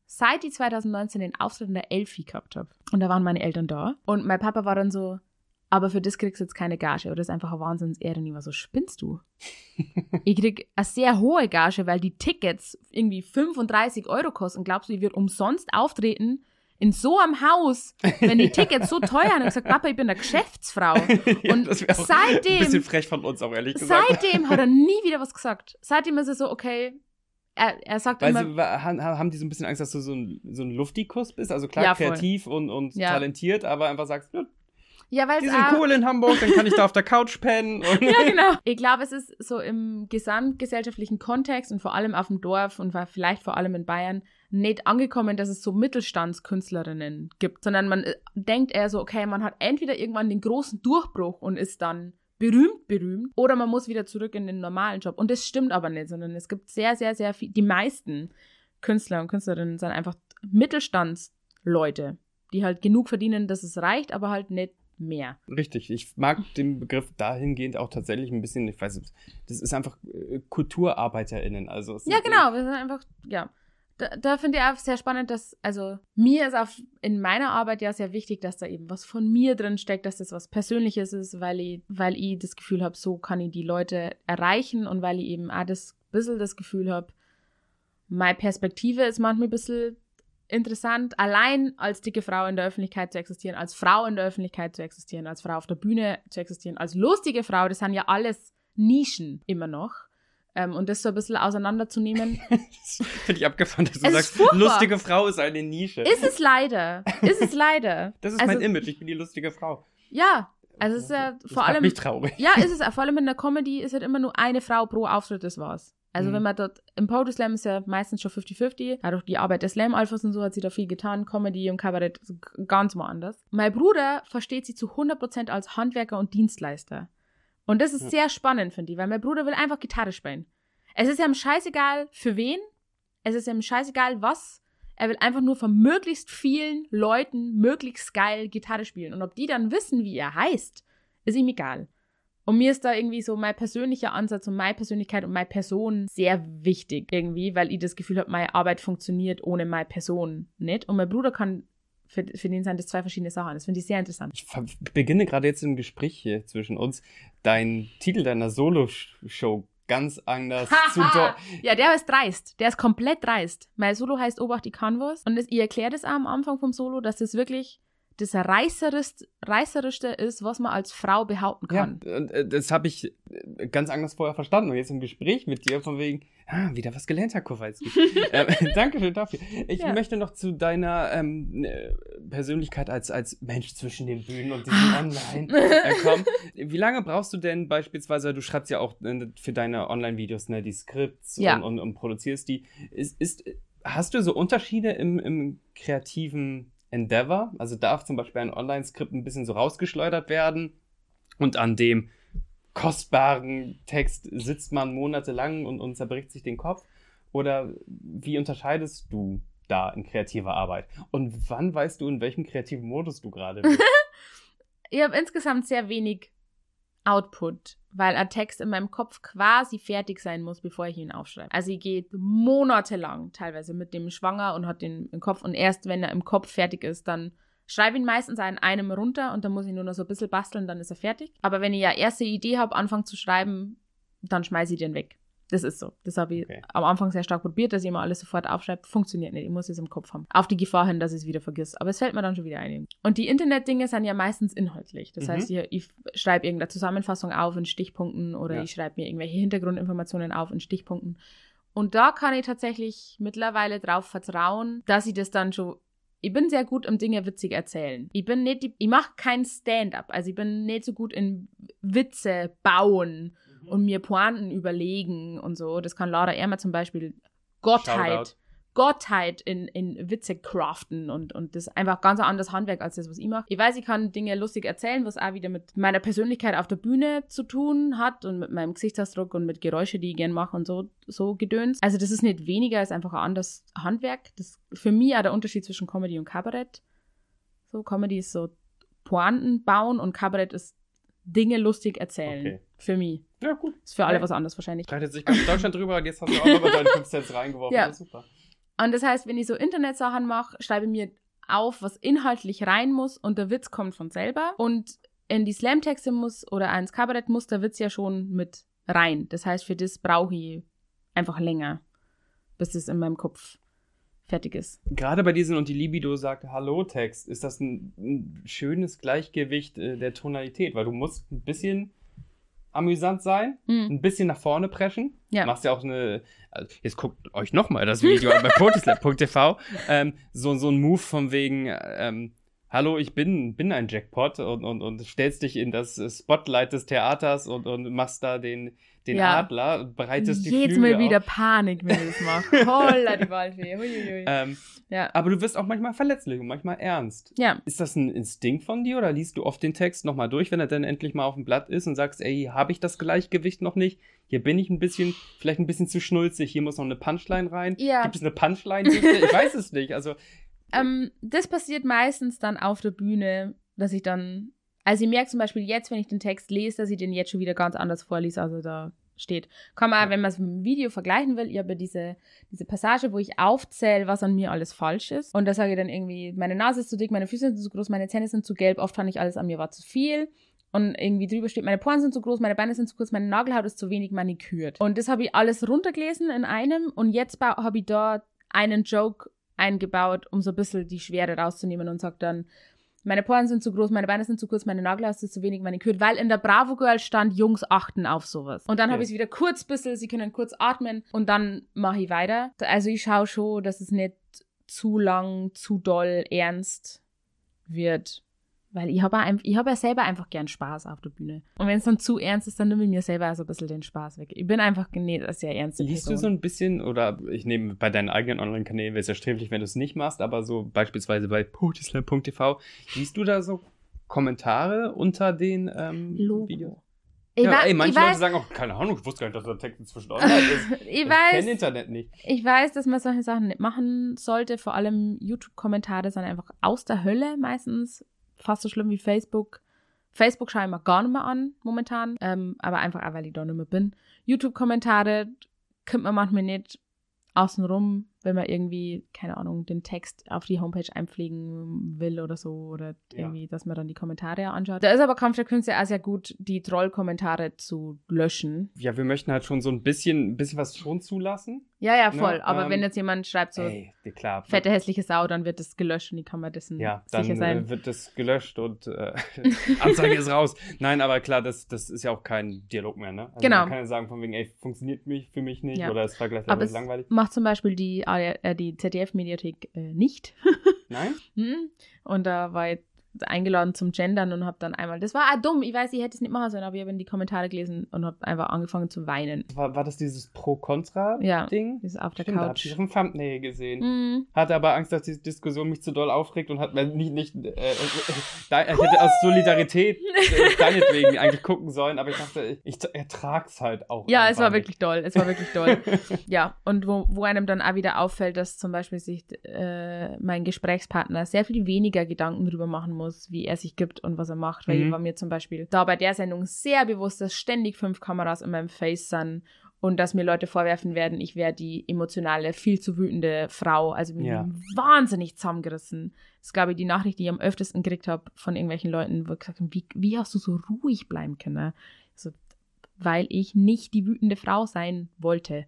[0.07, 2.71] Seit ich 2019 den Auftritt in der Elfi gehabt habe.
[2.93, 3.95] Und da waren meine Eltern da.
[4.07, 5.19] Und mein Papa war dann so,
[5.71, 7.09] aber für das kriegst du jetzt keine Gage.
[7.09, 8.19] Oder das ist einfach eine Wahnsinnsehre.
[8.19, 9.21] Und ich war so, spinnst du?
[10.25, 14.65] ich krieg eine sehr hohe Gage, weil die Tickets irgendwie 35 Euro kosten.
[14.65, 16.45] Glaubst du, ich würde umsonst auftreten?
[16.81, 19.39] In so einem Haus, wenn die Tickets so teuer sind.
[19.41, 20.95] Und gesagt, Papa, ich bin eine Geschäftsfrau.
[21.43, 24.05] Ja, Und seitdem- Ein bisschen frech von uns auch, ehrlich gesagt.
[24.09, 25.77] Seitdem hat er nie wieder was gesagt.
[25.81, 27.01] Seitdem ist er so, okay,
[27.57, 29.99] er, er sagt Weil immer, sie, haben, haben die so ein bisschen Angst, dass du
[30.01, 31.51] so ein, so ein Luftikus bist?
[31.51, 33.11] Also klar, Ja, kreativ und, und Ja.
[33.11, 34.45] talentiert, aber einfach sagst, ja,
[35.11, 37.41] ja, weil die sind auch, cool in Hamburg, dann kann ich da auf der Couch
[37.41, 37.83] pennen.
[37.83, 38.53] Ja, genau.
[38.65, 42.95] Ich glaube, es ist so im gesamtgesellschaftlichen Kontext und vor allem auf dem Dorf und
[43.11, 48.15] vielleicht vor allem in Bayern nicht angekommen, dass es so Mittelstandskünstlerinnen gibt, sondern man äh,
[48.35, 52.87] denkt eher so, okay, man hat entweder irgendwann den großen Durchbruch und ist dann berühmt,
[52.87, 55.19] berühmt, oder man muss wieder zurück in den normalen Job.
[55.19, 58.31] Und das stimmt aber nicht, sondern es gibt sehr, sehr, sehr viel, die meisten
[58.81, 62.17] Künstler und Künstlerinnen sind einfach Mittelstandsleute,
[62.53, 65.39] die halt genug verdienen, dass es reicht, aber halt nicht mehr.
[65.49, 69.13] Richtig, ich mag den Begriff dahingehend auch tatsächlich ein bisschen, ich weiß nicht,
[69.49, 71.69] das ist einfach äh, KulturarbeiterInnen.
[71.69, 72.53] Also Ja, genau.
[72.53, 73.51] Wir sind einfach, ja.
[73.99, 77.83] Da, da finde ich auch sehr spannend, dass, also mir ist auf, in meiner Arbeit
[77.83, 81.13] ja sehr wichtig, dass da eben was von mir drin steckt, dass das was Persönliches
[81.13, 85.03] ist, weil ich, weil ich das Gefühl habe, so kann ich die Leute erreichen und
[85.03, 87.13] weil ich eben auch das bisschen das Gefühl habe,
[88.09, 89.97] meine Perspektive ist manchmal ein bisschen
[90.49, 94.75] interessant, allein als dicke Frau in der Öffentlichkeit zu existieren, als Frau in der Öffentlichkeit
[94.75, 98.05] zu existieren, als Frau auf der Bühne zu existieren, als lustige Frau, das sind ja
[98.07, 100.08] alles Nischen immer noch.
[100.61, 102.41] Ähm, und das so ein bisschen auseinanderzunehmen,
[103.25, 106.03] Finde ich abgefahren, dass du Es sagst, lustige Frau ist eine Nische.
[106.03, 107.05] ist es leider.
[107.23, 108.13] Ist es leider.
[108.23, 109.87] das ist also, mein Image, ich bin die lustige Frau.
[110.11, 111.83] Ja, also es ist ja Das vor allem.
[111.83, 112.35] mich traurig.
[112.39, 112.85] Ja, ist es.
[112.95, 115.95] Vor allem in der Comedy ist halt immer nur eine Frau pro Auftritt, das war's.
[116.13, 116.35] Also Mhm.
[116.35, 118.99] wenn man dort, im Poetry Slam ist ja meistens schon 50-50.
[119.03, 121.27] Dadurch die Arbeit der Slam-Alphas und so hat sie da viel getan.
[121.27, 122.19] Comedy und Kabarett
[122.67, 123.45] ganz woanders.
[123.51, 127.09] Mein Bruder versteht sich zu 100% als Handwerker und Dienstleister.
[127.69, 128.11] Und das ist Ja.
[128.11, 130.47] sehr spannend, finde ich, weil mein Bruder will einfach Gitarre spielen.
[130.95, 132.59] Es ist ja ihm scheißegal für wen.
[133.23, 134.63] Es ist ihm scheißegal was.
[134.97, 139.13] Er will einfach nur von möglichst vielen Leuten möglichst geil Gitarre spielen.
[139.13, 140.83] Und ob die dann wissen, wie er heißt,
[141.27, 141.89] ist ihm egal.
[142.47, 146.09] Und mir ist da irgendwie so mein persönlicher Ansatz und meine Persönlichkeit und meine Person
[146.09, 150.89] sehr wichtig irgendwie, weil ich das Gefühl habe, meine Arbeit funktioniert ohne meine Person nicht.
[150.89, 151.69] Und mein Bruder kann,
[152.09, 153.55] für, für den sind das zwei verschiedene Sachen.
[153.55, 154.33] Das finde ich sehr interessant.
[154.35, 157.03] Ich beginne gerade jetzt im Gespräch hier zwischen uns,
[157.43, 161.01] deinen Titel deiner Solo-Show ganz anders zu
[161.63, 162.61] ja, der ist dreist.
[162.61, 163.69] Der ist komplett dreist.
[163.77, 165.23] Mein Solo heißt Obacht die Canvas.
[165.25, 167.81] Und das, ich erkläre das auch am Anfang vom Solo, dass das wirklich
[168.19, 172.01] das reißerischste, reißerischste ist, was man als Frau behaupten Ja, kann.
[172.05, 174.71] und äh, das habe ich äh, ganz anders vorher verstanden.
[174.71, 177.89] Und jetzt im Gespräch mit dir von wegen, ah, wieder was gelernt, Herr Kowalski.
[178.33, 179.39] ähm, Dankeschön dafür.
[179.69, 179.93] Ich Ja.
[179.93, 181.93] möchte noch zu deiner ähm, äh,
[182.29, 186.25] Persönlichkeit als, als Mensch zwischen den Bühnen und diesem Online äh, kommen.
[186.55, 188.97] Wie lange brauchst du denn beispielsweise, du schreibst ja auch
[189.41, 191.57] für deine Online-Videos ne, die Skripts Ja.
[191.57, 192.65] und, und, und produzierst die.
[192.91, 193.45] Ist, ist,
[193.85, 197.53] hast du so Unterschiede im, im kreativen Endeavor?
[197.59, 200.73] Also darf zum Beispiel ein Online-Skript ein bisschen so rausgeschleudert werden
[201.39, 202.11] und an dem
[202.75, 206.85] kostbaren Text sitzt man monatelang und, und zerbricht sich den Kopf?
[207.33, 210.87] Oder wie unterscheidest du da in kreativer Arbeit?
[211.11, 213.81] Und wann weißt du, in welchem kreativen Modus du gerade bist?
[214.91, 216.33] Ich habe insgesamt sehr wenig
[217.09, 221.53] Output, weil ein Text in meinem Kopf quasi fertig sein muss, bevor ich ihn aufschreibe.
[221.53, 225.87] Also ich gehe monatelang teilweise mit dem schwanger und hat den im Kopf und erst
[225.87, 227.33] wenn er im Kopf fertig ist, dann
[227.67, 230.29] schreibe ihn meistens in einem runter und dann muss ich nur noch so ein bisschen
[230.29, 231.33] basteln, dann ist er fertig.
[231.43, 233.79] Aber wenn ich ja erste Idee habe, anfange zu schreiben,
[234.23, 235.18] dann schmeiße ich den weg.
[235.51, 235.93] Das ist so.
[236.05, 236.61] Das habe ich Okay.
[236.75, 238.83] am Anfang sehr stark probiert, dass ich immer alles sofort aufschreibe.
[238.87, 239.45] Funktioniert nicht.
[239.45, 240.27] Ich muss es im Kopf haben.
[240.31, 241.75] Auf die Gefahr hin, dass ich es wieder vergiss.
[241.75, 242.87] Aber es fällt mir dann schon wieder ein.
[243.03, 245.13] Und die Internetdinge sind ja meistens inhaltlich.
[245.13, 245.33] Das Mhm.
[245.33, 248.63] heißt, ich, ich schreibe irgendeine Zusammenfassung auf in Stichpunkten oder Ja.
[248.63, 251.19] ich schreibe mir irgendwelche Hintergrundinformationen auf in Stichpunkten.
[251.73, 255.77] Und da kann ich tatsächlich mittlerweile drauf vertrauen, dass ich das dann schon
[256.21, 258.11] ich bin sehr gut im Dinge witzig erzählen.
[258.13, 260.07] Ich bin nicht, die, ich mache kein Stand-up.
[260.09, 261.47] Also ich bin nicht so gut in
[261.81, 263.37] Witze bauen
[263.71, 265.81] und mir Pointen überlegen und so.
[265.81, 267.15] Das kann Lara Ermer zum Beispiel
[267.61, 268.37] Gottheit.
[268.79, 272.95] Gottheit in, in Witze craften und, und das ist einfach ganz ein anderes Handwerk als
[272.95, 273.45] das, was ich mache.
[273.49, 276.77] Ich weiß, ich kann Dinge lustig erzählen, was auch wieder mit meiner Persönlichkeit auf der
[276.77, 280.57] Bühne zu tun hat und mit meinem Gesichtsausdruck und mit Geräusche, die ich gern mache
[280.57, 281.83] und so, so gedöns.
[281.83, 284.29] Also das ist nicht weniger, ist einfach ein anderes Handwerk.
[284.37, 286.81] Das ist für mich auch der Unterschied zwischen Comedy und Kabarett.
[287.73, 288.49] So, Comedy ist so
[289.03, 290.77] Pointen bauen und Kabarett ist
[291.25, 292.47] Dinge lustig erzählen.
[292.47, 292.61] Okay.
[292.79, 293.25] Für mich.
[293.43, 293.75] Ja, gut.
[293.85, 294.23] Ist für alle Ja.
[294.23, 294.87] was anderes wahrscheinlich.
[294.87, 297.75] Streitet sich ganz Deutschland drüber und jetzt hast du auch nochmal deine 5 Cent reingeworfen.
[297.77, 297.93] Ja.
[297.93, 298.25] Super.
[298.81, 301.11] Und das heißt, wenn ich so Internetsachen mache, schreibe ich mir
[301.49, 304.55] auf, was inhaltlich rein muss und der Witz kommt von selber.
[304.59, 309.29] Und in die Slam-Texte muss oder ins Kabarett muss der Witz ja schon mit rein.
[309.29, 310.63] Das heißt, für das brauche ich
[311.15, 311.81] einfach länger,
[312.59, 313.59] bis es in meinem Kopf
[314.27, 314.81] fertig ist.
[314.91, 319.97] Gerade bei diesen und die Libido sagt Hallo-Text ist das ein, ein schönes Gleichgewicht äh,
[319.97, 321.93] der Tonalität, weil du musst ein bisschen
[322.79, 323.87] amüsant sein, Hm.
[323.91, 325.19] ein bisschen nach vorne preschen.
[325.31, 325.45] Ja.
[325.45, 330.15] Machst ja auch eine, also jetzt guckt euch nochmal das Video an bei potislab.tv, ähm,
[330.33, 332.33] so, so ein Move von wegen, ähm,
[332.71, 336.87] hallo, ich bin, bin ein Jackpot und, und, und stellst dich in das Spotlight des
[336.87, 338.77] Theaters und, und machst da den,
[339.07, 339.39] den Ja.
[339.39, 341.27] Adler, bereitest die Jedes Flügel Mal wieder auf.
[341.27, 342.67] Panik, wenn ich das mache.
[342.67, 343.77] Holla die Waldfee.
[343.77, 344.25] Huiuiui.
[344.27, 344.57] Ähm,
[344.91, 345.09] Ja.
[345.15, 347.33] aber du wirst auch manchmal verletzlich und manchmal ernst.
[347.39, 347.61] Ja.
[347.65, 350.61] Ist das ein Instinkt von dir oder liest du oft den Text nochmal durch, wenn
[350.61, 353.63] er dann endlich mal auf dem Blatt ist und sagst, ey, habe ich das Gleichgewicht
[353.63, 353.99] noch nicht?
[354.27, 357.51] Hier bin ich ein bisschen, vielleicht ein bisschen zu schnulzig, hier muss noch eine Punchline
[357.51, 357.77] rein.
[357.79, 358.03] Ja.
[358.03, 358.87] Gibt es eine Punchline?
[358.91, 359.95] Ich weiß es nicht.
[359.95, 360.17] Also,
[360.73, 364.53] Ähm, das passiert meistens dann auf der Bühne, dass ich dann,
[364.85, 367.31] also ich merke zum Beispiel jetzt, wenn ich den Text lese, dass ich den jetzt
[367.31, 369.49] schon wieder ganz anders vorlese, also da steht.
[369.75, 372.17] Kann man, auch, wenn man es mit dem Video vergleichen will, ich habe diese,
[372.51, 375.35] diese Passage, wo ich aufzähle, was an mir alles falsch ist.
[375.35, 377.71] Und da sage ich dann irgendwie, meine Nase ist zu dick, meine Füße sind zu
[377.71, 380.29] groß, meine Zähne sind zu gelb, oft fand ich alles an mir war zu viel.
[380.71, 383.27] Und irgendwie drüber steht, meine Poren sind zu groß, meine Beine sind zu kurz, meine
[383.27, 384.79] Nagelhaut ist zu wenig manikürt.
[384.81, 389.31] Und das habe ich alles runtergelesen in einem und jetzt habe ich da einen Joke
[389.59, 392.47] eingebaut, um so ein bisschen die Schwere rauszunehmen und sagt dann,
[393.05, 395.63] meine Poren sind zu groß, meine Beine sind zu kurz, meine Nagelhaut ist zu wenig
[395.63, 398.67] manikürt, weil in der Bravo Girl stand, Jungs achten auf sowas.
[398.67, 399.03] Und dann habe Ja.
[399.05, 402.51] ich es wieder kurz bisschen, sie können kurz atmen und dann mache ich weiter.
[402.61, 404.15] Also ich schaue schon, dass es nicht
[404.67, 407.01] zu lang, zu doll, ernst
[407.67, 408.23] wird.
[408.71, 411.43] Weil ich habe ich hab ja selber einfach gern Spaß auf der Bühne.
[411.57, 413.69] Und wenn es dann zu ernst ist, dann nehme ich mir selber so ein bisschen
[413.69, 414.29] den Spaß weg.
[414.35, 416.21] Ich bin einfach nicht eine sehr ernste liest du Person.
[416.23, 419.61] so ein bisschen, oder ich nehme bei deinen eigenen Online-Kanälen, wäre es ja sträflich, wenn
[419.61, 422.61] du es nicht machst, aber so beispielsweise bei potislam.tv,
[422.95, 423.65] liest du da so
[424.07, 426.17] Kommentare unter den ähm.
[426.49, 426.77] Videos?
[427.35, 429.37] Ich, ja, wei- ey, manche Leute weiß, sagen auch, keine Ahnung, ich wusste gar nicht,
[429.37, 430.73] dass der Text inzwischen online ist.
[430.83, 432.11] ich Ich weiß, kenne Internet nicht.
[432.25, 434.59] Ich weiß, dass man solche Sachen nicht machen sollte.
[434.59, 438.05] Vor allem YouTube-Kommentare sind einfach aus der Hölle meistens.
[438.39, 439.61] Fast so schlimm wie Facebook.
[440.11, 442.17] Facebook schaue ich mir gar nicht mehr an, momentan.
[442.21, 443.95] Ähm, aber einfach auch, weil ich da nicht mehr bin.
[444.25, 445.29] YouTube-Kommentare
[445.89, 446.81] kommt man manchmal nicht
[447.35, 452.51] außenrum, wenn man irgendwie, keine Ahnung, den Text auf die Homepage einpflegen will oder so.
[452.69, 453.19] Oder Ja.
[453.21, 454.83] irgendwie, dass man dann die Kommentare anschaut.
[454.83, 458.71] Da ist aber Kampf der Künste auch sehr gut, die Troll-Kommentare zu löschen.
[458.77, 461.65] Ja, wir möchten halt schon so ein bisschen, ein bisschen was schon zulassen.
[461.81, 462.41] Ja, ja, Ne, voll.
[462.41, 464.43] aber ähm, wenn jetzt jemand schreibt so, Ey, klar.
[464.43, 467.37] fette hässliche Sau, dann wird das gelöscht und die kann man dessen Ja, dann sicher
[467.37, 467.59] sein.
[467.59, 469.13] äh, wird das gelöscht und äh,
[469.81, 470.57] Anzeige ist raus.
[470.81, 473.27] Nein, aber klar, das, das ist ja auch kein Dialog mehr, ne?
[473.29, 473.61] Also Genau.
[473.61, 475.91] Man kann ja sagen von wegen, ey, funktioniert mich, für mich nicht Ja.
[475.93, 477.07] oder es vergleichsweise es langweilig.
[477.11, 480.35] macht zum Beispiel die, AR äh, die ZDF-Mediathek äh, nicht.
[480.89, 481.15] Nein?
[481.35, 481.71] Hm.
[482.05, 482.81] Und da war ich
[483.27, 486.15] eingeladen zum Gendern und habe dann einmal, das war ah, dumm, ich weiß, ich hätte
[486.15, 488.91] es nicht machen sollen, aber ich habe in die Kommentare gelesen und habe einfach angefangen
[488.91, 489.45] zu weinen.
[489.55, 491.27] War, war das dieses Pro-Kontra-Ding?
[491.27, 491.47] Ja,
[491.83, 492.65] ist auf der Stimmt, Couch.
[492.65, 493.83] ich dem Thumbnail gesehen.
[493.83, 494.27] Hm.
[494.35, 497.35] Hatte aber Angst, dass die Diskussion mich zu doll aufregt und hat mir nicht, nicht
[497.35, 497.75] äh, äh,
[498.51, 503.61] da, ich hätte aus Solidarität äh, deinetwegen eigentlich gucken sollen, aber ich dachte, ich ertrag's
[503.61, 504.09] halt auch.
[504.09, 504.59] Ja, es war nicht.
[504.59, 505.03] wirklich toll.
[505.05, 505.79] Es war wirklich toll.
[506.27, 510.45] ja, und wo, wo einem dann auch wieder auffällt, dass zum Beispiel sich äh, mein
[510.45, 514.37] Gesprächspartner sehr viel weniger Gedanken darüber machen muss, wie er sich gibt und was er
[514.37, 514.69] macht.
[514.69, 514.85] Weil Mhm.
[514.87, 518.43] ich war mir zum Beispiel da bei der Sendung sehr bewusst, dass ständig fünf Kameras
[518.43, 519.43] in meinem Face sind
[519.81, 523.93] und dass mir Leute vorwerfen werden, ich wäre die emotionale, viel zu wütende Frau.
[523.93, 524.49] Also bin Ja.
[524.75, 526.13] wahnsinnig zusammengerissen.
[526.41, 529.29] Das ist, glaube ich, die Nachricht, die ich am öftesten gekriegt habe von irgendwelchen Leuten,
[529.29, 531.73] wo gesagt haben, wie, wie hast du so ruhig bleiben können?
[532.15, 532.31] So,
[532.97, 535.67] weil ich nicht die wütende Frau sein wollte.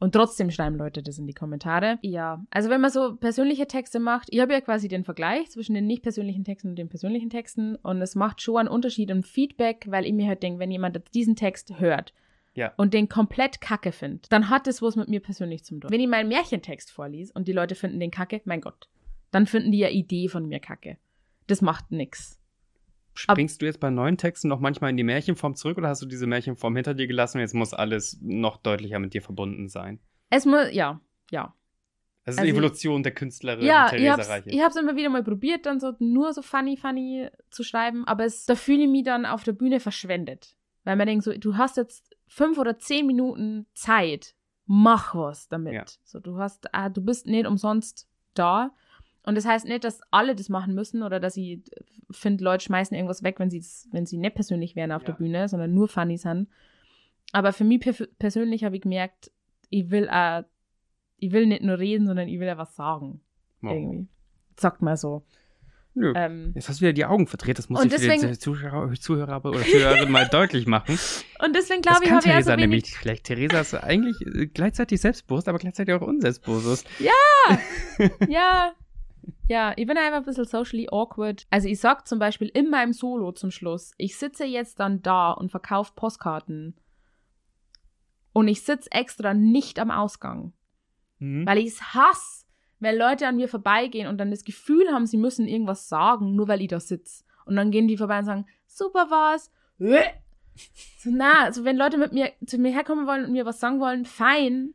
[0.00, 1.98] Und trotzdem schreiben Leute das in die Kommentare.
[2.02, 5.74] Ja, also wenn man so persönliche Texte macht, ich habe ja quasi den Vergleich zwischen
[5.74, 9.24] den nicht persönlichen Texten und den persönlichen Texten und es macht schon einen Unterschied im
[9.24, 12.14] Feedback, weil ich mir halt denke, wenn jemand diesen Text hört
[12.54, 12.72] Ja.
[12.76, 15.90] und den komplett kacke findet, dann hat es was mit mir persönlich zum tun.
[15.90, 18.88] Wenn ich meinen Märchentext vorlies und die Leute finden den kacke, mein Gott,
[19.32, 20.96] dann finden die ja Idee von mir kacke.
[21.48, 22.38] Das macht nix.
[23.18, 26.06] Springst du jetzt bei neuen Texten noch manchmal in die Märchenform zurück oder hast du
[26.06, 30.00] diese Märchenform hinter dir gelassen und jetzt muss alles noch deutlicher mit dir verbunden sein?
[30.30, 31.00] Es muss, ja,
[31.30, 31.54] ja.
[32.24, 34.50] Das ist Also die ich- Evolution der Künstlerin Ja, ich Theresa hab's, Reiche.
[34.50, 38.24] ich hab's immer wieder mal probiert, dann so nur so funny, funny zu schreiben, aber
[38.24, 40.54] es, da fühle ich mich dann auf der Bühne verschwendet.
[40.84, 44.34] Weil man denkt so, du hast jetzt fünf oder zehn Minuten Zeit,
[44.66, 45.72] mach was damit.
[45.74, 45.84] Ja.
[46.04, 48.74] So, du hast, ah, du bist nicht umsonst da.
[49.24, 51.60] Und das heißt nicht, dass alle das machen müssen oder dass ich
[52.10, 55.08] finde, Leute schmeißen irgendwas weg, wenn sie, wenn sie nicht persönlich wären auf Ja.
[55.08, 56.48] der Bühne, sondern nur funny sind.
[57.32, 59.30] Aber für mich per persönlich habe ich gemerkt,
[59.68, 60.44] ich will auch,
[61.18, 63.20] ich will nicht nur reden, sondern ich will ja was sagen.
[63.62, 63.66] Oh.
[63.68, 64.06] Irgendwie.
[64.56, 65.24] Sagt mal so.
[65.94, 66.12] Nö.
[66.16, 68.92] Ähm, Jetzt hast du wieder die Augen verdreht, das muss ich für die deswegen- Zuschauer,
[68.94, 70.96] Zuhörer oder Zuhörerin mal deutlich machen.
[71.44, 73.24] und deswegen glaube ich, habe ich Theresa also wenig, nämlich schlecht.
[73.24, 76.86] Theresa ist eigentlich äh, gleichzeitig selbstbewusst, aber gleichzeitig auch unselbstbewusst.
[77.00, 77.58] ja,
[78.28, 78.72] ja,
[79.76, 81.46] ich bin einfach ein bisschen socially awkward.
[81.50, 85.32] Also ich sag zum Beispiel in meinem Solo zum Schluss, ich sitze jetzt dann da
[85.32, 86.74] und verkaufe Postkarten.
[88.32, 90.52] Und ich sitze extra nicht am Ausgang,
[91.18, 91.46] Mhm.
[91.46, 92.46] weil ich es hasse,
[92.78, 96.46] wenn Leute an mir vorbeigehen und dann das Gefühl haben, sie müssen irgendwas sagen, nur
[96.46, 97.24] weil ich da sitze.
[97.44, 99.50] Und dann gehen die vorbei und sagen, super war's.
[100.98, 103.80] So, na, also wenn Leute mit mir zu mir herkommen wollen und mir was sagen
[103.80, 104.74] wollen, fein,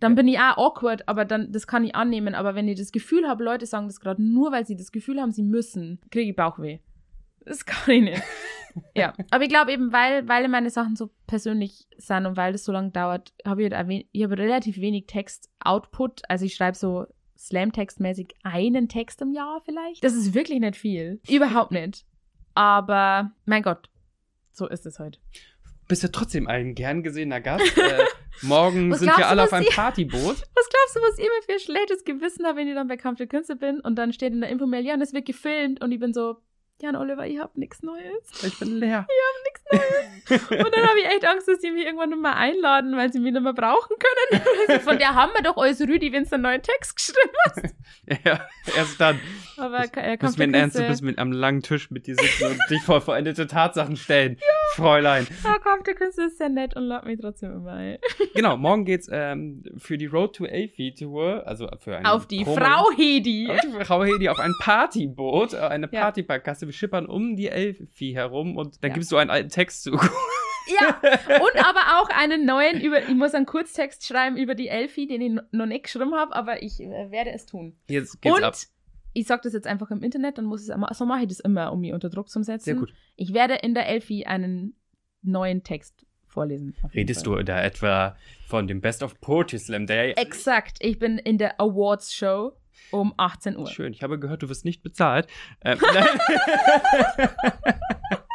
[0.00, 2.34] dann bin ich auch awkward, aber dann, das kann ich annehmen.
[2.34, 5.20] Aber wenn ich das Gefühl habe, Leute sagen das gerade nur, weil sie das Gefühl
[5.20, 6.78] haben, sie müssen, kriege ich Bauchweh.
[7.44, 8.22] Das kann ich nicht.
[8.94, 12.64] ja, aber ich glaube eben, weil, weil meine Sachen so persönlich sind und weil das
[12.64, 16.22] so lange dauert, habe ich, halt ich habe relativ wenig Text-Output.
[16.28, 17.06] Also ich schreibe so
[17.38, 20.04] Slam-Text-mäßig einen Text im Jahr vielleicht.
[20.04, 21.20] Das ist wirklich nicht viel.
[21.28, 22.04] Überhaupt nicht.
[22.54, 23.90] Aber, mein Gott,
[24.52, 25.18] so ist es heute.
[25.88, 27.76] Bist ja trotzdem ein gern gesehener Gast.
[27.78, 28.04] äh,
[28.42, 30.36] morgen Was sind wir du, alle auf einem Partyboot.
[30.54, 32.96] Was glaubst du, was ich immer für ein schlechtes Gewissen habe, wenn ich dann bei
[32.96, 35.82] Kampf der Künste bin und dann steht in der Infomail, ja, und es wird gefilmt
[35.82, 36.36] und ich bin so,
[36.82, 38.44] Jan Oliver, ich hab nichts Neues.
[38.44, 39.06] Ich bin leer.
[39.70, 43.18] Und dann habe ich echt Angst, dass sie mich irgendwann nicht mehr einladen, weil sie
[43.18, 44.42] mich nicht mehr brauchen können.
[44.68, 47.74] Also Von der haben wir doch alles Rüdi, wenn du einen neuen Text geschrieben hast.
[48.24, 48.46] Ja,
[48.76, 49.18] erst dann.
[49.56, 52.14] Aber Kampf Müssen wir der in Ernst, du bist mit am langen Tisch mit dir
[52.14, 54.38] sitzen und dich vor vollendete Tatsachen stellen.
[54.76, 55.26] Fräulein.
[55.44, 57.98] ah, Kampf der Künste ist sehr nett und lad mich trotzdem immer ein.
[58.34, 62.44] Genau, morgen geht's ähm, für die Road to Elfie Tour, also für eine Auf die
[62.44, 63.48] Promo- Frau Hedi.
[63.50, 66.00] Auf die Frau Hedi auf ein Partyboot, äh, eine Ja.
[66.02, 66.66] Partyparkkasse.
[66.66, 68.94] Wir schippern um die Elfie herum und dann Ja.
[68.94, 69.92] gibst du einen alten Text zu.
[69.92, 71.00] Ja,
[71.40, 75.20] und aber auch einen neuen über, ich muss einen Kurztext schreiben über die Elfie, den
[75.20, 77.76] ich noch nicht geschrieben habe, aber ich äh, werde es tun.
[77.88, 78.54] Jetzt geht's und ab.
[79.16, 81.28] Ich sag das jetzt einfach im Internet, dann muss ich es immer, so mache ich
[81.28, 82.64] das immer, um mich unter Druck zu setzen.
[82.64, 82.92] Sehr gut.
[83.16, 84.74] Ich werde in der Elfie einen
[85.22, 86.74] neuen Text vorlesen.
[86.94, 87.38] Redest Fall.
[87.38, 90.12] du da etwa von dem Best of Poetry Slam Day?
[90.12, 92.52] Exakt, ich bin in der Awards Show
[92.90, 93.66] um 18 Uhr.
[93.68, 95.28] Schön, ich habe gehört, du wirst nicht bezahlt.
[95.64, 95.78] Ähm,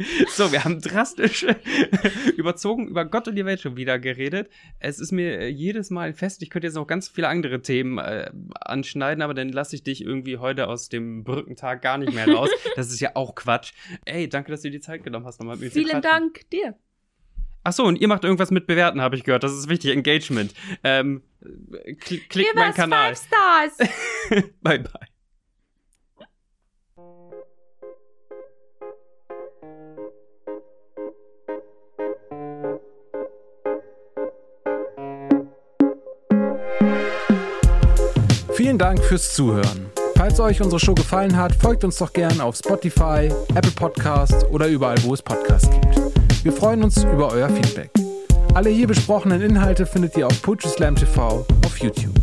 [0.28, 1.46] So, wir haben drastisch
[2.36, 4.48] überzogen über Gott und die Welt schon wieder geredet.
[4.78, 7.98] Es ist mir äh, jedes Mal fest, ich könnte jetzt noch ganz viele andere Themen
[7.98, 12.28] äh, anschneiden, aber dann lasse ich dich irgendwie heute aus dem Brückentag gar nicht mehr
[12.28, 12.50] raus.
[12.76, 13.72] Das ist ja auch Quatsch.
[14.04, 16.02] Ey, danke, dass du dir die Zeit genommen hast, nochmal mit mir zu Vielen quatschen.
[16.02, 16.74] Dank dir.
[17.62, 19.42] Ach so, und ihr macht irgendwas mit Bewerten, habe ich gehört.
[19.42, 20.54] Das ist wichtig, Engagement.
[20.82, 23.14] Ähm, kl klickt Give meinen us Kanal.
[23.14, 23.90] five stars.
[24.62, 25.19] bye, bye.
[38.70, 39.90] Vielen Dank fürs Zuhören.
[40.14, 44.68] Falls euch unsere Show gefallen hat, folgt uns doch gern auf Spotify, Apple Podcasts oder
[44.68, 46.44] überall, wo es Podcasts gibt.
[46.44, 47.90] Wir freuen uns über euer Feedback.
[48.54, 52.19] Alle hier besprochenen Inhalte findet ihr auf Poetry Slam TV auf YouTube.